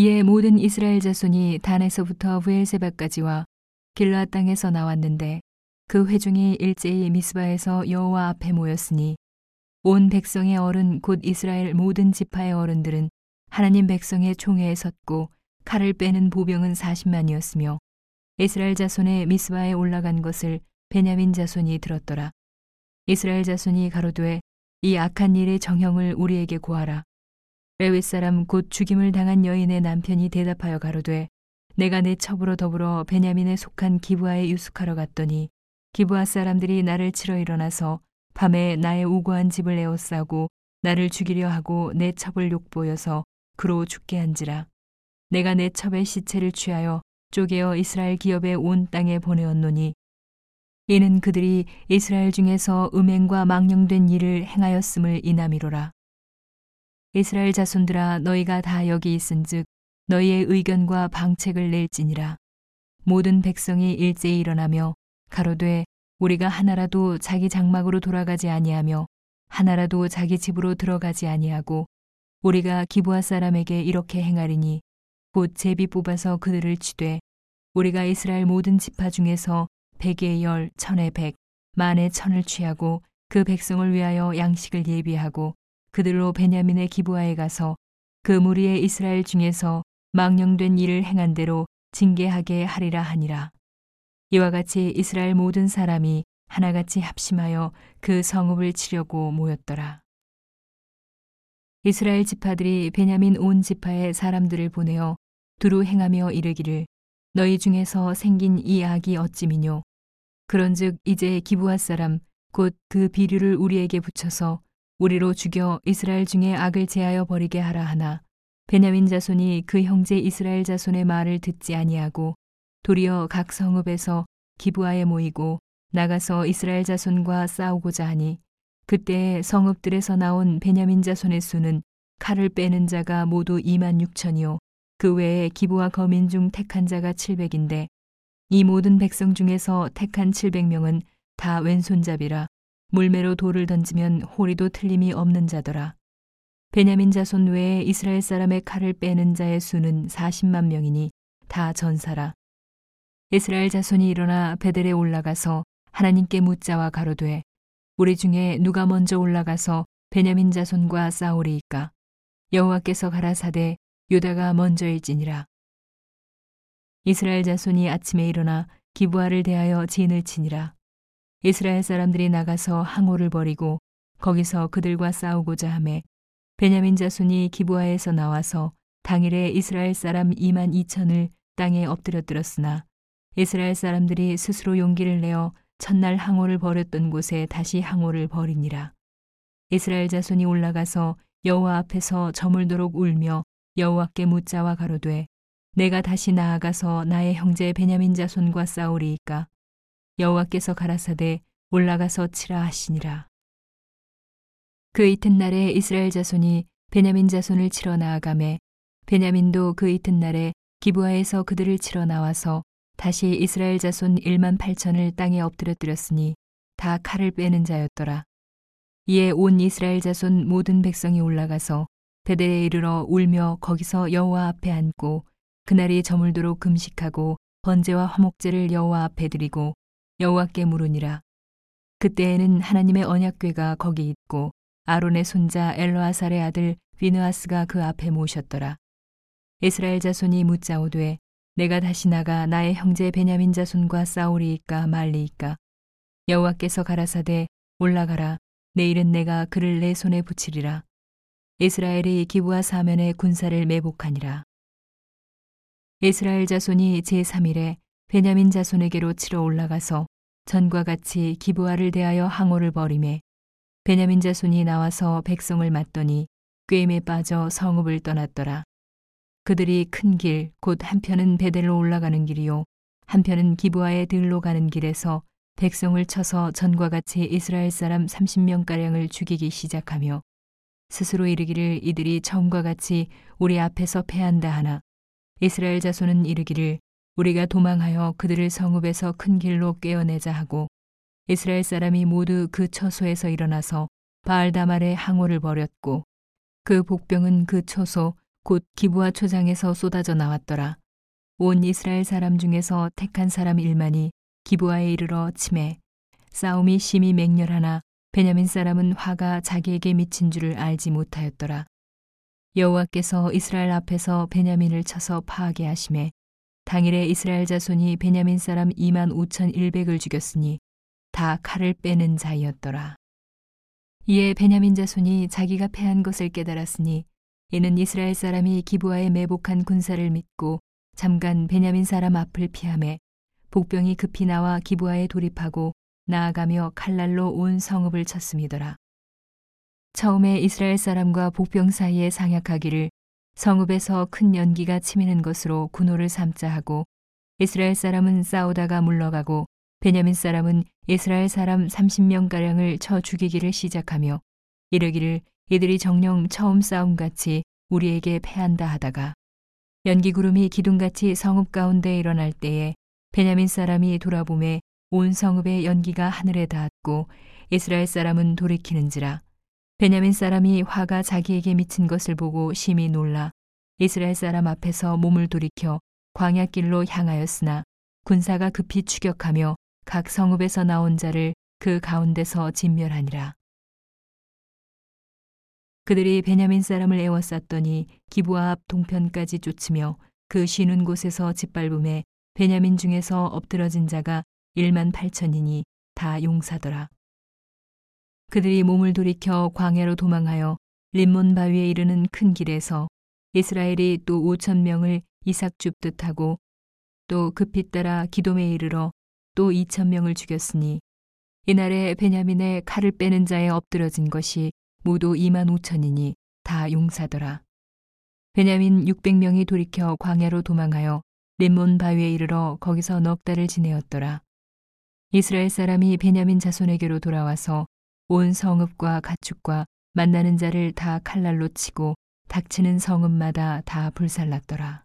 [0.00, 3.44] 이에 모든 이스라엘 자손이 단에서부터 부엘세바까지와
[3.94, 5.42] 길라 땅에서 나왔는데
[5.88, 9.16] 그 회중이 일제히 미스바에서 여호와 앞에 모였으니
[9.82, 13.10] 온 백성의 어른 곧 이스라엘 모든 지파의 어른들은
[13.50, 15.28] 하나님 백성의 총회에 섰고
[15.66, 17.76] 칼을 빼는 보병은 40만이었으며
[18.38, 22.30] 이스라엘 자손의 미스바에 올라간 것을 베냐민 자손이 들었더라.
[23.06, 24.40] 이스라엘 자손이 가로되
[24.80, 27.04] 이 악한 일의 정형을 우리에게 고하라.
[27.80, 31.28] 레위 사람 곧 죽임을 당한 여인의 남편이 대답하여 가로되
[31.76, 35.48] 내가 내 첩으로 더불어 베냐민에 속한 기부하에 유숙하러 갔더니
[35.94, 38.00] 기부하 사람들이 나를 치러 일어나서
[38.34, 40.48] 밤에 나의 우고한 집을 에워싸고
[40.82, 43.24] 나를 죽이려 하고 내 첩을 욕보여서
[43.56, 44.66] 그로 죽게 한지라
[45.30, 49.94] 내가 내 첩의 시체를 취하여 쪼개어 이스라엘 기업의 온 땅에 보내었노니
[50.88, 55.92] 이는 그들이 이스라엘 중에서 음행과 망령된 일을 행하였음을 이남이로라.
[57.12, 59.64] 이스라엘 자손들아 너희가 다 여기 있은즉
[60.06, 62.36] 너희의 의견과 방책을 낼지니라.
[63.02, 64.94] 모든 백성이 일제히 일어나며
[65.28, 65.84] 가로되
[66.20, 69.06] 우리가 하나라도 자기 장막으로 돌아가지 아니하며
[69.48, 71.86] 하나라도 자기 집으로 들어가지 아니하고
[72.42, 74.80] 우리가 기부하 사람에게 이렇게 행하리니
[75.32, 77.18] 곧 제비 뽑아서 그들을 치되
[77.74, 79.66] 우리가 이스라엘 모든 지파 중에서
[79.98, 81.34] 백의 열, 천의 백,
[81.74, 85.54] 만의 천을 취하고 그 백성을 위하여 양식을 예비하고
[85.92, 87.76] 그들로 베냐민의 기부하에 가서
[88.22, 93.50] 그 무리의 이스라엘 중에서 망령된 일을 행한 대로 징계하게 하리라 하니라.
[94.30, 100.00] 이와 같이 이스라엘 모든 사람이 하나같이 합심하여 그 성읍을 치려고 모였더라.
[101.84, 105.16] 이스라엘 지파들이 베냐민 온 지파의 사람들을 보내어
[105.60, 106.86] 두루 행하며 이르기를
[107.32, 109.82] 너희 중에서 생긴 이 악이 어찌미뇨
[110.46, 112.18] 그런즉 이제 기부할 사람
[112.52, 114.60] 곧 그 비류를 우리에게 붙여서
[115.00, 118.20] 우리로 죽여 이스라엘 중에 악을 제하여 버리게 하라 하나.
[118.66, 122.34] 베냐민 자손이 그 형제 이스라엘 자손의 말을 듣지 아니하고
[122.82, 124.26] 도리어 각 성읍에서
[124.58, 125.58] 기부하에 모이고
[125.92, 128.40] 나가서 이스라엘 자손과 싸우고자 하니
[128.84, 131.80] 그때 성읍들에서 나온 베냐민 자손의 수는
[132.18, 134.58] 칼을 빼는 자가 모두 2만 6천이요.
[134.98, 137.86] 그 외에 기부와 거민 중 택한 자가 700인데
[138.50, 141.00] 이 모든 백성 중에서 택한 700명은
[141.38, 142.48] 다 왼손잡이라
[142.90, 145.94] 물매로 돌을 던지면 호리도 틀림이 없는 자더라.
[146.72, 151.10] 베냐민 자손 외에 이스라엘 사람의 칼을 빼는 자의 수는 40만 명이니
[151.48, 152.34] 다 전사라.
[153.32, 157.42] 이스라엘 자손이 일어나 베델에 올라가서 하나님께 묻자와 가로되
[157.96, 161.92] 우리 중에 누가 먼저 올라가서 베냐민 자손과 싸우리이까
[162.52, 163.76] 여호와께서 가라사대
[164.10, 165.46] 유다가 먼저일지니라.
[167.04, 170.74] 이스라엘 자손이 아침에 일어나 기부하를 대하여 진을 치니라.
[171.42, 173.78] 이스라엘 사람들이 나가서 항오를 버리고
[174.18, 176.02] 거기서 그들과 싸우고자 하매
[176.58, 182.84] 베냐민 자손이 기부하에서 나와서 당일에 이스라엘 사람 2만 2천을 땅에 엎드려들었으나
[183.36, 188.92] 이스라엘 사람들이 스스로 용기를 내어 첫날 항오를 벌였던 곳에 다시 항오를 벌이니라.
[189.70, 193.44] 이스라엘 자손이 올라가서 여호와 앞에서 저물도록 울며
[193.78, 195.26] 여호와께 묻자와 가로되
[195.74, 199.46] 내가 다시 나아가서 나의 형제 베냐민 자손과 싸우리이까
[200.20, 203.26] 여호와께서 가라사대 올라가서 치라 하시니라.
[204.92, 208.58] 그 이튿날에 이스라엘 자손이 베냐민 자손을 치러 나아가매
[209.06, 212.62] 베냐민도 그 이튿날에 기부하에서 그들을 치러 나와서
[212.96, 216.34] 다시 이스라엘 자손 1만 8천을 땅에 엎드려뜨렸으니
[216.76, 218.24] 다 칼을 빼는 자였더라.
[219.06, 221.86] 이에 온 이스라엘 자손 모든 백성이 올라가서
[222.24, 225.24] 베델에 이르러 울며 거기서 여호와 앞에 앉고
[225.66, 229.74] 그날이 저물도록 금식하고 번제와 화목제를 여호와 앞에 드리고
[230.20, 231.22] 여호와께 물으니라.
[231.98, 234.50] 그때에는 하나님의 언약궤가 거기 있고
[234.84, 238.76] 아론의 손자 엘로아살의 아들 비느아스가 그 앞에 모셨더라.
[239.62, 241.18] 이스라엘 자손이 묻자오되
[241.56, 245.56] 내가 다시 나가 나의 형제 베냐민 자손과 싸우리이까 말리이까
[246.28, 247.46] 여호와께서 가라사대
[247.78, 248.38] 올라가라
[248.74, 250.84] 내일은 내가 그를 내 손에 붙이리라
[251.58, 254.44] 이스라엘이 기부와 사면에 군사를 매복하니라
[256.00, 257.76] 이스라엘 자손이 제3일에
[258.10, 260.04] 베냐민 자손에게로 치러 올라가서
[260.46, 263.20] 전과 같이 기부아를 대하여 항오를 벌임에
[263.84, 266.26] 베냐민 자손이 나와서 백성을 맞더니
[266.66, 268.64] 꾀임에 빠져 성읍을 떠났더라.
[269.44, 272.64] 그들이 큰 길, 곧 한편은 베델로 올라가는 길이요,
[273.06, 275.22] 한편은 기부아의 들로 가는 길에서
[275.54, 280.20] 백성을 쳐서 전과 같이 이스라엘 사람 30명가량을 죽이기 시작하며
[280.88, 283.06] 스스로 이르기를 이들이 처음과 같이
[283.38, 284.80] 우리 앞에서 패한다 하나
[285.40, 286.80] 이스라엘 자손은 이르기를
[287.20, 290.68] 우리가 도망하여 그들을 성읍에서 큰 길로 꿰어내자 하고
[291.28, 293.88] 이스라엘 사람이 모두 그 처소에서 일어나서
[294.22, 296.04] 바알다말의 항오를 벌였고
[296.64, 300.78] 그 복병은 그 처소 곧 기부와 초장에서 쏟아져 나왔더라.
[301.36, 304.12] 온 이스라엘 사람 중에서 택한 사람 일만이
[304.44, 305.78] 기부하에 이르러 침해
[306.30, 307.82] 싸움이 심히 맹렬하나
[308.12, 311.66] 베냐민 사람은 화가 자기에게 미친 줄을 알지 못하였더라.
[312.56, 316.12] 여호와께서 이스라엘 앞에서 베냐민을 쳐서 파하게 하심에
[316.70, 320.60] 당일에 이스라엘 자손이 베냐민 사람 2만 5천 1백을 죽였으니
[321.10, 322.94] 다 칼을 빼는 자이었더라.
[324.06, 327.06] 이에 베냐민 자손이 자기가 패한 것을 깨달았으니
[327.50, 330.60] 이는 이스라엘 사람이 기부하에 매복한 군사를 믿고
[330.94, 333.00] 잠깐 베냐민 사람 앞을 피함에
[333.50, 335.72] 복병이 급히 나와 기부하에 돌입하고
[336.06, 338.76] 나아가며 칼날로 온 성읍을 쳤음이더라.
[339.94, 342.90] 처음에 이스라엘 사람과 복병 사이에 상약하기를
[343.34, 346.84] 성읍에서 큰 연기가 치미는 것으로 군호를 삼자 하고
[347.38, 349.46] 이스라엘 사람은 싸우다가 물러가고
[349.80, 354.20] 베냐민 사람은 이스라엘 사람 30명가량을 쳐 죽이기를 시작하며
[354.70, 359.14] 이르기를 이들이 정령 처음 싸움같이 우리에게 패한다 하다가
[359.86, 362.74] 연기구름이 기둥같이 성읍 가운데 일어날 때에
[363.12, 364.60] 베냐민 사람이 돌아보매
[364.90, 367.08] 온 성읍의 연기가 하늘에 닿았고
[367.50, 369.22] 이스라엘 사람은 돌이키는지라
[369.80, 373.30] 베냐민 사람이 화가 자기에게 미친 것을 보고 심히 놀라
[373.78, 375.80] 이스라엘 사람 앞에서 몸을 돌이켜
[376.12, 377.62] 광야길로 향하였으나
[378.04, 379.56] 군사가 급히 추격하며
[379.86, 383.32] 각 성읍에서 나온 자를 그 가운데서 진멸하니라.
[385.86, 389.96] 그들이 베냐민 사람을 애워쌌더니 기부아 앞 동편까지 쫓으며
[390.28, 392.04] 그 쉬는 곳에서 짓밟음에
[392.34, 394.24] 베냐민 중에서 엎드러진 자가
[394.58, 395.62] 1만 8천이니
[395.94, 396.90] 다 용사더라.
[398.30, 400.56] 그들이 몸을 돌이켜 광야로 도망하여
[400.92, 402.86] 림몬 바위에 이르는 큰 길에서
[403.32, 406.38] 이스라엘이 또 5천 명을 이삭 줍듯 하고
[407.08, 408.92] 또 급히 따라 기돔에 이르러
[409.34, 410.78] 또 2천 명을 죽였으니
[411.46, 414.52] 이날에 베냐민의 칼을 빼는 자에 엎드러진 것이
[414.84, 417.42] 모두 2만 5천이니 다 용사더라.
[418.34, 421.02] 베냐민 600명이 돌이켜 광야로 도망하여
[421.38, 424.22] 림몬 바위에 이르러 거기서 넉 달을 지내었더라.
[425.10, 427.66] 이스라엘 사람이 베냐민 자손에게로 돌아와서
[428.12, 431.94] 온 성읍과 가축과 만나는 자를 다 칼날로 치고
[432.26, 434.78] 닥치는 성읍마다 다 불살랐더라.